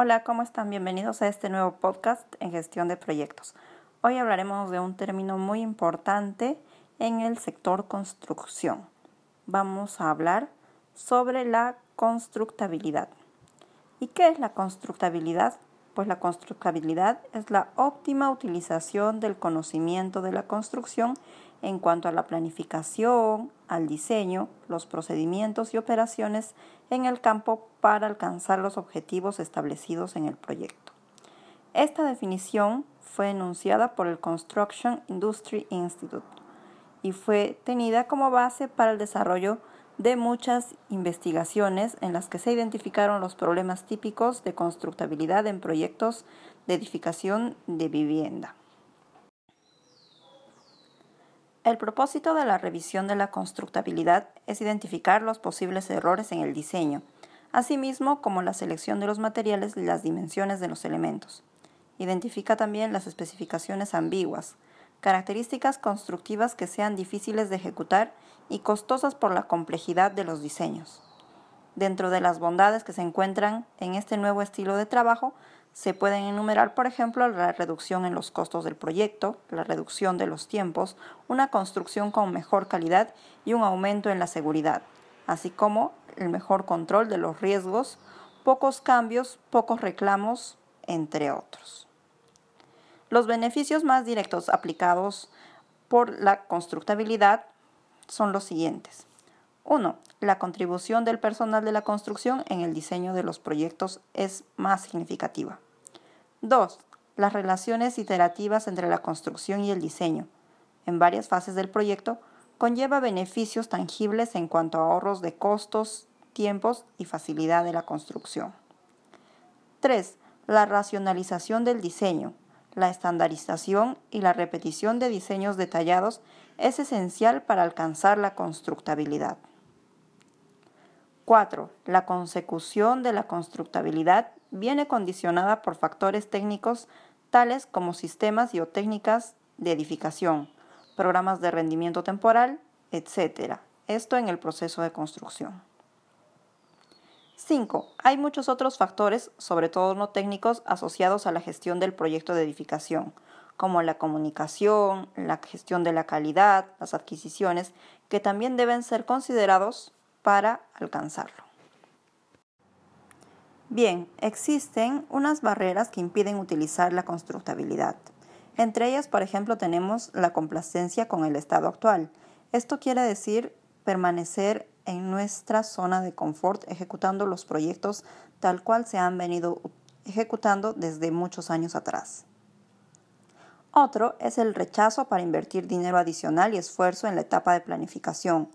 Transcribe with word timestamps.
Hola, 0.00 0.22
¿cómo 0.22 0.42
están? 0.42 0.70
Bienvenidos 0.70 1.22
a 1.22 1.26
este 1.26 1.48
nuevo 1.48 1.72
podcast 1.72 2.22
en 2.38 2.52
gestión 2.52 2.86
de 2.86 2.96
proyectos. 2.96 3.56
Hoy 4.00 4.16
hablaremos 4.16 4.70
de 4.70 4.78
un 4.78 4.94
término 4.96 5.38
muy 5.38 5.60
importante 5.60 6.56
en 7.00 7.18
el 7.18 7.36
sector 7.36 7.88
construcción. 7.88 8.86
Vamos 9.46 10.00
a 10.00 10.10
hablar 10.10 10.50
sobre 10.94 11.44
la 11.44 11.78
constructabilidad. 11.96 13.08
¿Y 13.98 14.06
qué 14.06 14.28
es 14.28 14.38
la 14.38 14.50
constructabilidad? 14.50 15.56
Pues 15.94 16.06
la 16.06 16.20
constructabilidad 16.20 17.18
es 17.32 17.50
la 17.50 17.70
óptima 17.74 18.30
utilización 18.30 19.18
del 19.18 19.36
conocimiento 19.36 20.22
de 20.22 20.30
la 20.30 20.44
construcción 20.44 21.14
en 21.62 21.78
cuanto 21.78 22.08
a 22.08 22.12
la 22.12 22.26
planificación, 22.26 23.50
al 23.66 23.86
diseño, 23.86 24.48
los 24.68 24.86
procedimientos 24.86 25.74
y 25.74 25.78
operaciones 25.78 26.54
en 26.90 27.04
el 27.04 27.20
campo 27.20 27.68
para 27.80 28.06
alcanzar 28.06 28.58
los 28.58 28.78
objetivos 28.78 29.40
establecidos 29.40 30.16
en 30.16 30.26
el 30.26 30.36
proyecto. 30.36 30.92
Esta 31.74 32.04
definición 32.04 32.84
fue 33.00 33.30
enunciada 33.30 33.94
por 33.94 34.06
el 34.06 34.18
Construction 34.18 35.02
Industry 35.08 35.66
Institute 35.70 36.26
y 37.02 37.12
fue 37.12 37.58
tenida 37.64 38.06
como 38.06 38.30
base 38.30 38.68
para 38.68 38.92
el 38.92 38.98
desarrollo 38.98 39.58
de 39.98 40.16
muchas 40.16 40.76
investigaciones 40.90 41.96
en 42.00 42.12
las 42.12 42.28
que 42.28 42.38
se 42.38 42.52
identificaron 42.52 43.20
los 43.20 43.34
problemas 43.34 43.84
típicos 43.84 44.44
de 44.44 44.54
constructabilidad 44.54 45.46
en 45.46 45.60
proyectos 45.60 46.24
de 46.66 46.74
edificación 46.74 47.56
de 47.66 47.88
vivienda. 47.88 48.54
El 51.68 51.76
propósito 51.76 52.32
de 52.32 52.46
la 52.46 52.56
revisión 52.56 53.08
de 53.08 53.14
la 53.14 53.30
constructabilidad 53.30 54.28
es 54.46 54.62
identificar 54.62 55.20
los 55.20 55.38
posibles 55.38 55.90
errores 55.90 56.32
en 56.32 56.40
el 56.40 56.54
diseño, 56.54 57.02
asimismo 57.52 58.22
como 58.22 58.40
la 58.40 58.54
selección 58.54 59.00
de 59.00 59.06
los 59.06 59.18
materiales 59.18 59.76
y 59.76 59.82
las 59.82 60.02
dimensiones 60.02 60.60
de 60.60 60.68
los 60.68 60.86
elementos. 60.86 61.42
Identifica 61.98 62.56
también 62.56 62.94
las 62.94 63.06
especificaciones 63.06 63.92
ambiguas, 63.92 64.54
características 65.00 65.76
constructivas 65.76 66.54
que 66.54 66.66
sean 66.66 66.96
difíciles 66.96 67.50
de 67.50 67.56
ejecutar 67.56 68.14
y 68.48 68.60
costosas 68.60 69.14
por 69.14 69.34
la 69.34 69.42
complejidad 69.42 70.10
de 70.10 70.24
los 70.24 70.40
diseños. 70.40 71.02
Dentro 71.76 72.08
de 72.08 72.22
las 72.22 72.38
bondades 72.38 72.82
que 72.82 72.94
se 72.94 73.02
encuentran 73.02 73.66
en 73.78 73.94
este 73.94 74.16
nuevo 74.16 74.40
estilo 74.40 74.74
de 74.78 74.86
trabajo 74.86 75.34
se 75.78 75.94
pueden 75.94 76.24
enumerar, 76.24 76.74
por 76.74 76.88
ejemplo, 76.88 77.28
la 77.28 77.52
reducción 77.52 78.04
en 78.04 78.12
los 78.12 78.32
costos 78.32 78.64
del 78.64 78.74
proyecto, 78.74 79.36
la 79.48 79.62
reducción 79.62 80.18
de 80.18 80.26
los 80.26 80.48
tiempos, 80.48 80.96
una 81.28 81.52
construcción 81.52 82.10
con 82.10 82.32
mejor 82.32 82.66
calidad 82.66 83.14
y 83.44 83.52
un 83.52 83.62
aumento 83.62 84.10
en 84.10 84.18
la 84.18 84.26
seguridad, 84.26 84.82
así 85.28 85.50
como 85.50 85.92
el 86.16 86.30
mejor 86.30 86.64
control 86.64 87.08
de 87.08 87.18
los 87.18 87.40
riesgos, 87.40 87.96
pocos 88.42 88.80
cambios, 88.80 89.38
pocos 89.50 89.80
reclamos, 89.80 90.58
entre 90.88 91.30
otros. 91.30 91.86
Los 93.08 93.28
beneficios 93.28 93.84
más 93.84 94.04
directos 94.04 94.48
aplicados 94.48 95.30
por 95.86 96.18
la 96.18 96.42
constructabilidad 96.42 97.44
son 98.08 98.32
los 98.32 98.42
siguientes. 98.42 99.06
1. 99.62 99.96
La 100.18 100.40
contribución 100.40 101.04
del 101.04 101.20
personal 101.20 101.64
de 101.64 101.70
la 101.70 101.82
construcción 101.82 102.42
en 102.48 102.62
el 102.62 102.74
diseño 102.74 103.14
de 103.14 103.22
los 103.22 103.38
proyectos 103.38 104.00
es 104.12 104.42
más 104.56 104.82
significativa. 104.82 105.60
2. 106.42 106.78
Las 107.16 107.32
relaciones 107.32 107.98
iterativas 107.98 108.68
entre 108.68 108.88
la 108.88 108.98
construcción 108.98 109.64
y 109.64 109.72
el 109.72 109.80
diseño, 109.80 110.28
en 110.86 111.00
varias 111.00 111.28
fases 111.28 111.56
del 111.56 111.68
proyecto, 111.68 112.18
conlleva 112.58 113.00
beneficios 113.00 113.68
tangibles 113.68 114.34
en 114.36 114.46
cuanto 114.46 114.78
a 114.78 114.82
ahorros 114.82 115.20
de 115.20 115.34
costos, 115.34 116.06
tiempos 116.32 116.84
y 116.96 117.04
facilidad 117.06 117.64
de 117.64 117.72
la 117.72 117.82
construcción. 117.82 118.52
3. 119.80 120.16
La 120.46 120.64
racionalización 120.64 121.64
del 121.64 121.80
diseño, 121.80 122.34
la 122.74 122.88
estandarización 122.88 123.98
y 124.10 124.20
la 124.20 124.32
repetición 124.32 125.00
de 125.00 125.08
diseños 125.08 125.56
detallados 125.56 126.20
es 126.56 126.78
esencial 126.78 127.42
para 127.42 127.64
alcanzar 127.64 128.18
la 128.18 128.36
constructabilidad. 128.36 129.38
4. 131.24 131.70
La 131.84 132.06
consecución 132.06 133.02
de 133.02 133.12
la 133.12 133.24
constructabilidad 133.24 134.30
viene 134.50 134.86
condicionada 134.86 135.62
por 135.62 135.74
factores 135.74 136.30
técnicos 136.30 136.88
tales 137.30 137.66
como 137.66 137.94
sistemas 137.94 138.54
y 138.54 138.60
o 138.60 138.68
técnicas 138.68 139.34
de 139.58 139.72
edificación, 139.72 140.48
programas 140.96 141.40
de 141.40 141.50
rendimiento 141.50 142.02
temporal, 142.02 142.60
etc. 142.90 143.58
Esto 143.86 144.16
en 144.16 144.28
el 144.28 144.38
proceso 144.38 144.82
de 144.82 144.92
construcción. 144.92 145.62
5. 147.36 147.88
Hay 148.02 148.18
muchos 148.18 148.48
otros 148.48 148.76
factores, 148.78 149.30
sobre 149.38 149.68
todo 149.68 149.94
no 149.94 150.10
técnicos, 150.10 150.62
asociados 150.66 151.26
a 151.26 151.32
la 151.32 151.40
gestión 151.40 151.80
del 151.80 151.94
proyecto 151.94 152.34
de 152.34 152.42
edificación, 152.42 153.14
como 153.56 153.80
la 153.82 153.96
comunicación, 153.96 155.08
la 155.16 155.38
gestión 155.38 155.82
de 155.84 155.92
la 155.92 156.04
calidad, 156.04 156.66
las 156.78 156.94
adquisiciones, 156.94 157.72
que 158.08 158.20
también 158.20 158.56
deben 158.56 158.82
ser 158.82 159.04
considerados 159.04 159.92
para 160.22 160.60
alcanzarlo. 160.74 161.47
Bien, 163.70 164.08
existen 164.18 165.04
unas 165.10 165.42
barreras 165.42 165.90
que 165.90 166.00
impiden 166.00 166.38
utilizar 166.38 166.94
la 166.94 167.04
constructabilidad. 167.04 167.96
Entre 168.56 168.88
ellas, 168.88 169.08
por 169.08 169.22
ejemplo, 169.22 169.58
tenemos 169.58 170.10
la 170.14 170.32
complacencia 170.32 171.06
con 171.06 171.26
el 171.26 171.36
estado 171.36 171.68
actual. 171.68 172.10
Esto 172.52 172.80
quiere 172.80 173.02
decir 173.02 173.54
permanecer 173.84 174.66
en 174.86 175.10
nuestra 175.10 175.62
zona 175.62 176.00
de 176.00 176.14
confort 176.14 176.64
ejecutando 176.66 177.26
los 177.26 177.44
proyectos 177.44 178.04
tal 178.40 178.62
cual 178.62 178.86
se 178.86 178.96
han 178.96 179.18
venido 179.18 179.60
ejecutando 180.06 180.72
desde 180.72 181.10
muchos 181.10 181.50
años 181.50 181.76
atrás. 181.76 182.24
Otro 183.70 184.16
es 184.18 184.38
el 184.38 184.54
rechazo 184.54 185.08
para 185.08 185.22
invertir 185.22 185.68
dinero 185.68 185.98
adicional 185.98 186.54
y 186.54 186.56
esfuerzo 186.56 187.06
en 187.06 187.16
la 187.16 187.20
etapa 187.20 187.52
de 187.52 187.60
planificación 187.60 188.48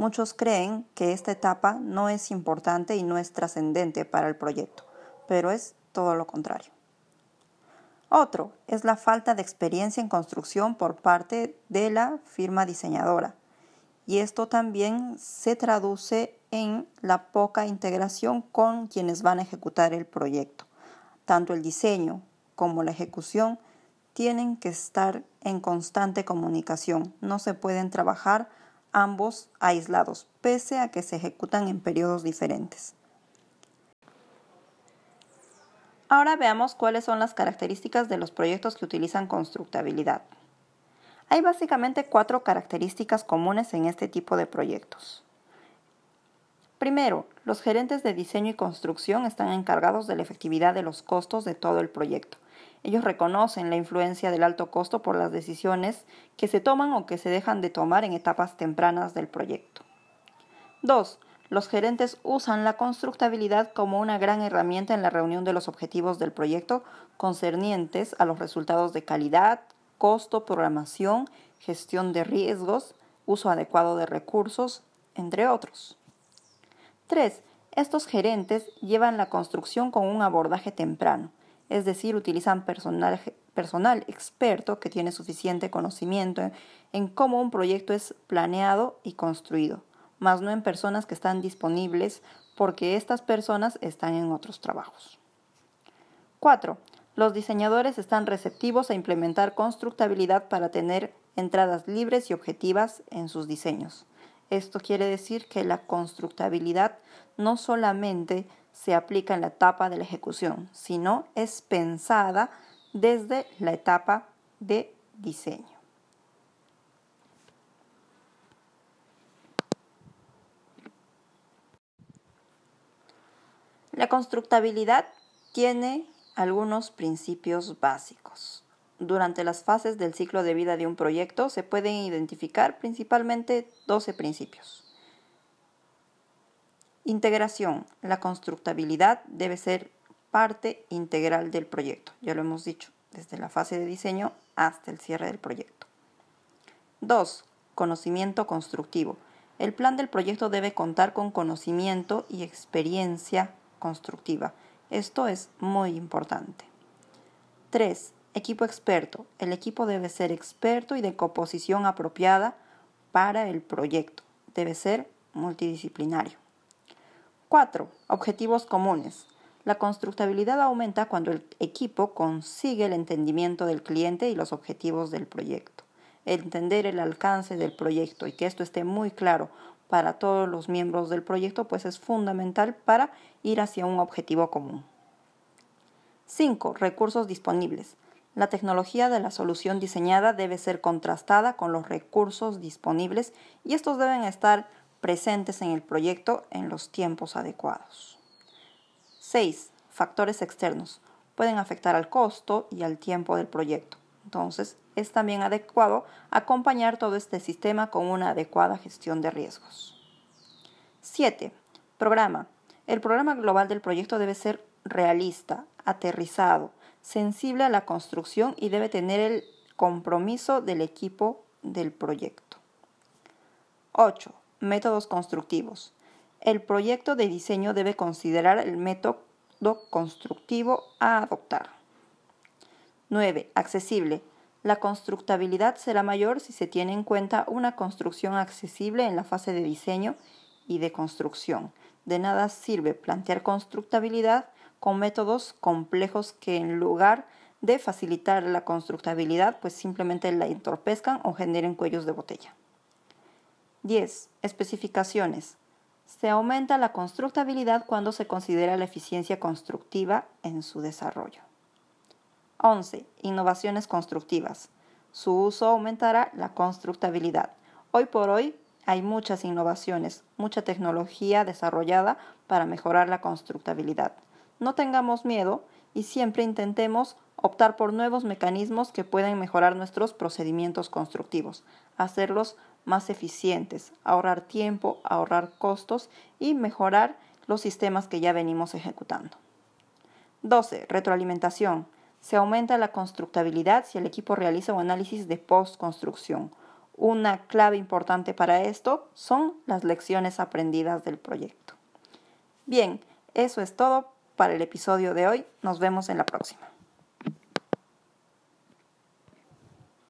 Muchos 0.00 0.32
creen 0.32 0.86
que 0.94 1.12
esta 1.12 1.30
etapa 1.30 1.74
no 1.74 2.08
es 2.08 2.30
importante 2.30 2.96
y 2.96 3.02
no 3.02 3.18
es 3.18 3.34
trascendente 3.34 4.06
para 4.06 4.28
el 4.28 4.34
proyecto, 4.34 4.86
pero 5.28 5.50
es 5.50 5.74
todo 5.92 6.14
lo 6.14 6.26
contrario. 6.26 6.70
Otro 8.08 8.50
es 8.66 8.82
la 8.84 8.96
falta 8.96 9.34
de 9.34 9.42
experiencia 9.42 10.00
en 10.00 10.08
construcción 10.08 10.74
por 10.74 10.96
parte 10.96 11.54
de 11.68 11.90
la 11.90 12.16
firma 12.24 12.64
diseñadora. 12.64 13.34
Y 14.06 14.20
esto 14.20 14.48
también 14.48 15.18
se 15.18 15.54
traduce 15.54 16.34
en 16.50 16.88
la 17.02 17.26
poca 17.26 17.66
integración 17.66 18.40
con 18.40 18.86
quienes 18.86 19.20
van 19.20 19.38
a 19.38 19.42
ejecutar 19.42 19.92
el 19.92 20.06
proyecto. 20.06 20.64
Tanto 21.26 21.52
el 21.52 21.60
diseño 21.60 22.22
como 22.54 22.84
la 22.84 22.92
ejecución 22.92 23.58
tienen 24.14 24.56
que 24.56 24.70
estar 24.70 25.24
en 25.42 25.60
constante 25.60 26.24
comunicación. 26.24 27.12
No 27.20 27.38
se 27.38 27.52
pueden 27.52 27.90
trabajar 27.90 28.48
ambos 28.92 29.48
aislados, 29.60 30.26
pese 30.40 30.78
a 30.78 30.90
que 30.90 31.02
se 31.02 31.16
ejecutan 31.16 31.68
en 31.68 31.80
periodos 31.80 32.22
diferentes. 32.22 32.94
Ahora 36.08 36.36
veamos 36.36 36.74
cuáles 36.74 37.04
son 37.04 37.20
las 37.20 37.34
características 37.34 38.08
de 38.08 38.16
los 38.16 38.30
proyectos 38.30 38.76
que 38.76 38.84
utilizan 38.84 39.28
constructabilidad. 39.28 40.22
Hay 41.28 41.40
básicamente 41.40 42.06
cuatro 42.06 42.42
características 42.42 43.22
comunes 43.22 43.72
en 43.74 43.86
este 43.86 44.08
tipo 44.08 44.36
de 44.36 44.46
proyectos. 44.46 45.22
Primero, 46.78 47.26
los 47.44 47.62
gerentes 47.62 48.02
de 48.02 48.14
diseño 48.14 48.50
y 48.50 48.54
construcción 48.54 49.26
están 49.26 49.52
encargados 49.52 50.06
de 50.08 50.16
la 50.16 50.22
efectividad 50.22 50.74
de 50.74 50.82
los 50.82 51.02
costos 51.02 51.44
de 51.44 51.54
todo 51.54 51.78
el 51.78 51.88
proyecto 51.88 52.38
ellos 52.82 53.04
reconocen 53.04 53.70
la 53.70 53.76
influencia 53.76 54.30
del 54.30 54.42
alto 54.42 54.70
costo 54.70 55.02
por 55.02 55.16
las 55.16 55.32
decisiones 55.32 56.04
que 56.36 56.48
se 56.48 56.60
toman 56.60 56.92
o 56.92 57.06
que 57.06 57.18
se 57.18 57.28
dejan 57.28 57.60
de 57.60 57.70
tomar 57.70 58.04
en 58.04 58.12
etapas 58.12 58.56
tempranas 58.56 59.12
del 59.14 59.28
proyecto. 59.28 59.82
2. 60.82 61.18
Los 61.50 61.68
gerentes 61.68 62.18
usan 62.22 62.64
la 62.64 62.76
constructabilidad 62.76 63.72
como 63.72 64.00
una 64.00 64.18
gran 64.18 64.40
herramienta 64.40 64.94
en 64.94 65.02
la 65.02 65.10
reunión 65.10 65.44
de 65.44 65.52
los 65.52 65.68
objetivos 65.68 66.18
del 66.18 66.32
proyecto 66.32 66.84
concernientes 67.16 68.14
a 68.18 68.24
los 68.24 68.38
resultados 68.38 68.92
de 68.92 69.04
calidad, 69.04 69.60
costo, 69.98 70.46
programación, 70.46 71.28
gestión 71.58 72.12
de 72.12 72.24
riesgos, 72.24 72.94
uso 73.26 73.50
adecuado 73.50 73.96
de 73.96 74.06
recursos, 74.06 74.82
entre 75.14 75.48
otros. 75.48 75.98
3. 77.08 77.42
Estos 77.72 78.06
gerentes 78.06 78.66
llevan 78.76 79.16
la 79.16 79.28
construcción 79.28 79.90
con 79.90 80.06
un 80.06 80.22
abordaje 80.22 80.72
temprano, 80.72 81.30
es 81.70 81.84
decir, 81.86 82.16
utilizan 82.16 82.66
personal, 82.66 83.20
personal 83.54 84.04
experto 84.08 84.80
que 84.80 84.90
tiene 84.90 85.12
suficiente 85.12 85.70
conocimiento 85.70 86.50
en, 86.92 87.08
cómo 87.08 87.40
un 87.40 87.50
proyecto 87.50 87.94
es 87.94 88.14
planeado 88.26 89.00
y 89.04 89.12
construido, 89.14 89.82
más 90.18 90.42
no 90.42 90.50
en 90.50 90.62
personas 90.62 91.06
que 91.06 91.14
están 91.14 91.40
disponibles 91.40 92.22
porque 92.56 92.96
estas 92.96 93.22
personas 93.22 93.78
están 93.80 94.14
en 94.14 94.32
otros 94.32 94.60
trabajos. 94.60 95.18
4. 96.40 96.76
Los 97.14 97.32
diseñadores 97.32 97.98
están 97.98 98.26
receptivos 98.26 98.90
a 98.90 98.94
implementar 98.94 99.54
constructabilidad 99.54 100.48
para 100.48 100.70
tener 100.70 101.14
entradas 101.36 101.86
libres 101.86 102.30
y 102.30 102.34
objetivas 102.34 103.02
en 103.10 103.28
sus 103.28 103.46
diseños. 103.46 104.06
Esto 104.50 104.80
quiere 104.80 105.06
decir 105.06 105.46
que 105.46 105.64
la 105.64 105.86
constructabilidad 105.86 106.98
no 107.36 107.56
solamente 107.56 108.46
se 108.72 108.94
aplica 108.94 109.34
en 109.34 109.42
la 109.42 109.48
etapa 109.48 109.88
de 109.88 109.96
la 109.96 110.04
ejecución, 110.04 110.68
sino 110.72 111.26
es 111.36 111.62
pensada 111.62 112.50
desde 112.92 113.46
la 113.58 113.72
etapa 113.72 114.26
de 114.58 114.94
diseño. 115.18 115.80
La 123.92 124.08
constructabilidad 124.08 125.06
tiene 125.52 126.06
algunos 126.34 126.90
principios 126.90 127.78
básicos. 127.80 128.64
Durante 129.00 129.44
las 129.44 129.64
fases 129.64 129.96
del 129.96 130.12
ciclo 130.12 130.42
de 130.42 130.52
vida 130.52 130.76
de 130.76 130.86
un 130.86 130.94
proyecto 130.94 131.48
se 131.48 131.62
pueden 131.62 131.94
identificar 131.94 132.78
principalmente 132.78 133.66
12 133.86 134.12
principios. 134.12 134.84
Integración. 137.04 137.86
La 138.02 138.20
constructabilidad 138.20 139.22
debe 139.24 139.56
ser 139.56 139.90
parte 140.30 140.84
integral 140.90 141.50
del 141.50 141.64
proyecto. 141.64 142.12
Ya 142.20 142.34
lo 142.34 142.42
hemos 142.42 142.64
dicho, 142.64 142.90
desde 143.10 143.38
la 143.38 143.48
fase 143.48 143.78
de 143.78 143.86
diseño 143.86 144.32
hasta 144.54 144.90
el 144.90 144.98
cierre 144.98 145.28
del 145.28 145.38
proyecto. 145.38 145.86
2. 147.00 147.44
Conocimiento 147.74 148.46
constructivo. 148.46 149.16
El 149.58 149.72
plan 149.72 149.96
del 149.96 150.10
proyecto 150.10 150.50
debe 150.50 150.74
contar 150.74 151.14
con 151.14 151.30
conocimiento 151.30 152.26
y 152.28 152.42
experiencia 152.42 153.54
constructiva. 153.78 154.52
Esto 154.90 155.26
es 155.26 155.48
muy 155.58 155.96
importante. 155.96 156.66
3. 157.70 158.12
Equipo 158.32 158.64
experto. 158.64 159.26
El 159.40 159.52
equipo 159.52 159.86
debe 159.86 160.08
ser 160.08 160.30
experto 160.30 160.94
y 160.94 161.00
de 161.00 161.16
composición 161.16 161.84
apropiada 161.84 162.54
para 163.10 163.48
el 163.48 163.60
proyecto. 163.60 164.22
Debe 164.54 164.76
ser 164.76 165.08
multidisciplinario. 165.32 166.38
4. 167.48 167.88
Objetivos 168.06 168.66
comunes. 168.66 169.26
La 169.64 169.74
constructabilidad 169.74 170.60
aumenta 170.60 171.06
cuando 171.06 171.32
el 171.32 171.44
equipo 171.58 172.14
consigue 172.14 172.84
el 172.84 172.92
entendimiento 172.92 173.66
del 173.66 173.82
cliente 173.82 174.30
y 174.30 174.36
los 174.36 174.52
objetivos 174.52 175.10
del 175.10 175.26
proyecto. 175.26 175.82
Entender 176.24 176.86
el 176.86 177.00
alcance 177.00 177.56
del 177.56 177.74
proyecto 177.74 178.28
y 178.28 178.32
que 178.32 178.46
esto 178.46 178.62
esté 178.62 178.84
muy 178.84 179.10
claro 179.10 179.50
para 179.88 180.20
todos 180.20 180.48
los 180.48 180.68
miembros 180.68 181.10
del 181.10 181.24
proyecto, 181.24 181.66
pues 181.66 181.84
es 181.84 181.98
fundamental 181.98 182.76
para 182.76 183.10
ir 183.42 183.60
hacia 183.60 183.86
un 183.86 183.98
objetivo 183.98 184.52
común. 184.52 184.84
5. 186.26 186.74
Recursos 186.74 187.26
disponibles. 187.26 187.96
La 188.34 188.46
tecnología 188.46 189.08
de 189.08 189.20
la 189.20 189.30
solución 189.30 189.80
diseñada 189.80 190.32
debe 190.32 190.56
ser 190.56 190.80
contrastada 190.80 191.54
con 191.54 191.72
los 191.72 191.88
recursos 191.88 192.60
disponibles 192.60 193.32
y 193.64 193.74
estos 193.74 193.98
deben 193.98 194.22
estar 194.22 194.68
presentes 195.00 195.62
en 195.62 195.72
el 195.72 195.82
proyecto 195.82 196.44
en 196.50 196.68
los 196.68 196.90
tiempos 196.90 197.36
adecuados. 197.36 198.18
6. 199.18 199.70
Factores 199.90 200.42
externos. 200.42 201.00
Pueden 201.34 201.58
afectar 201.58 201.96
al 201.96 202.08
costo 202.08 202.68
y 202.70 202.82
al 202.82 202.98
tiempo 202.98 203.36
del 203.36 203.46
proyecto. 203.46 203.96
Entonces, 204.24 204.76
es 204.94 205.12
también 205.12 205.42
adecuado 205.42 206.04
acompañar 206.30 206.98
todo 206.98 207.16
este 207.16 207.40
sistema 207.40 207.90
con 207.90 208.06
una 208.06 208.30
adecuada 208.30 208.78
gestión 208.78 209.20
de 209.22 209.30
riesgos. 209.30 209.96
7. 211.00 211.52
Programa. 211.98 212.46
El 212.86 213.00
programa 213.00 213.34
global 213.34 213.68
del 213.68 213.80
proyecto 213.80 214.18
debe 214.18 214.34
ser 214.34 214.64
realista, 214.84 215.64
aterrizado, 215.84 216.72
sensible 217.02 217.64
a 217.64 217.68
la 217.68 217.84
construcción 217.84 218.54
y 218.56 218.68
debe 218.68 218.88
tener 218.88 219.20
el 219.20 219.44
compromiso 219.76 220.60
del 220.60 220.80
equipo 220.80 221.42
del 221.62 221.92
proyecto. 221.92 222.58
8. 223.92 224.32
Métodos 224.60 225.06
constructivos. 225.06 225.92
El 226.40 226.62
proyecto 226.62 227.16
de 227.16 227.28
diseño 227.28 227.74
debe 227.74 227.96
considerar 227.96 228.58
el 228.58 228.76
método 228.76 229.22
constructivo 229.90 230.84
a 230.98 231.18
adoptar. 231.18 231.70
9. 233.08 233.50
Accesible. 233.54 234.22
La 234.62 234.76
constructabilidad 234.76 235.76
será 235.76 236.02
mayor 236.02 236.40
si 236.40 236.52
se 236.52 236.66
tiene 236.66 236.92
en 236.92 237.02
cuenta 237.02 237.44
una 237.48 237.76
construcción 237.76 238.34
accesible 238.34 239.06
en 239.06 239.16
la 239.16 239.24
fase 239.24 239.52
de 239.52 239.62
diseño 239.62 240.16
y 240.66 240.78
de 240.78 240.92
construcción. 240.92 241.72
De 242.04 242.18
nada 242.18 242.48
sirve 242.48 242.94
plantear 242.94 243.42
constructabilidad 243.42 244.48
con 244.80 244.98
métodos 244.98 245.54
complejos 245.60 246.32
que 246.32 246.56
en 246.56 246.80
lugar 246.80 247.26
de 247.60 247.78
facilitar 247.78 248.42
la 248.42 248.64
constructabilidad, 248.64 249.60
pues 249.60 249.74
simplemente 249.74 250.32
la 250.32 250.46
entorpezcan 250.46 251.20
o 251.22 251.34
generen 251.34 251.74
cuellos 251.74 252.06
de 252.06 252.12
botella. 252.12 252.54
10. 253.82 254.28
Especificaciones. 254.42 255.56
Se 256.06 256.28
aumenta 256.28 256.78
la 256.78 256.92
constructabilidad 256.92 257.86
cuando 257.86 258.12
se 258.12 258.26
considera 258.26 258.76
la 258.76 258.84
eficiencia 258.84 259.38
constructiva 259.38 260.24
en 260.42 260.62
su 260.62 260.80
desarrollo. 260.80 261.42
11. 262.58 263.06
Innovaciones 263.22 263.86
constructivas. 263.86 264.70
Su 265.12 265.34
uso 265.34 265.66
aumentará 265.66 266.30
la 266.34 266.54
constructabilidad. 266.54 267.50
Hoy 267.90 268.06
por 268.06 268.28
hoy 268.28 268.54
hay 268.86 269.02
muchas 269.02 269.44
innovaciones, 269.44 270.24
mucha 270.36 270.62
tecnología 270.62 271.44
desarrollada 271.44 272.18
para 272.46 272.66
mejorar 272.66 273.08
la 273.08 273.20
constructabilidad. 273.20 274.12
No 274.60 274.74
tengamos 274.74 275.24
miedo 275.24 275.64
y 275.94 276.04
siempre 276.04 276.44
intentemos 276.44 277.16
optar 277.36 277.76
por 277.76 277.92
nuevos 277.92 278.24
mecanismos 278.24 278.92
que 278.92 279.04
pueden 279.04 279.38
mejorar 279.38 279.74
nuestros 279.74 280.12
procedimientos 280.12 280.90
constructivos, 280.90 281.64
hacerlos 281.96 282.56
más 282.84 283.10
eficientes, 283.10 283.92
ahorrar 284.04 284.42
tiempo, 284.42 284.98
ahorrar 285.02 285.50
costos 285.58 286.10
y 286.38 286.54
mejorar 286.54 287.16
los 287.46 287.62
sistemas 287.62 288.06
que 288.06 288.20
ya 288.20 288.32
venimos 288.32 288.74
ejecutando. 288.74 289.36
12. 290.42 290.86
Retroalimentación. 290.88 291.86
Se 292.20 292.36
aumenta 292.36 292.76
la 292.78 292.92
constructabilidad 292.92 293.86
si 293.86 293.98
el 293.98 294.06
equipo 294.06 294.34
realiza 294.36 294.74
un 294.74 294.80
análisis 294.80 295.26
de 295.26 295.38
post-construcción. 295.38 296.50
Una 296.96 297.38
clave 297.46 297.78
importante 297.78 298.34
para 298.34 298.62
esto 298.62 299.08
son 299.14 299.54
las 299.66 299.84
lecciones 299.84 300.38
aprendidas 300.38 301.02
del 301.02 301.18
proyecto. 301.18 301.74
Bien, 302.66 303.00
eso 303.32 303.62
es 303.62 303.74
todo 303.74 304.08
para 304.40 304.54
el 304.54 304.62
episodio 304.62 305.12
de 305.12 305.28
hoy. 305.28 305.44
Nos 305.60 305.80
vemos 305.80 306.08
en 306.08 306.16
la 306.16 306.24
próxima. 306.24 306.66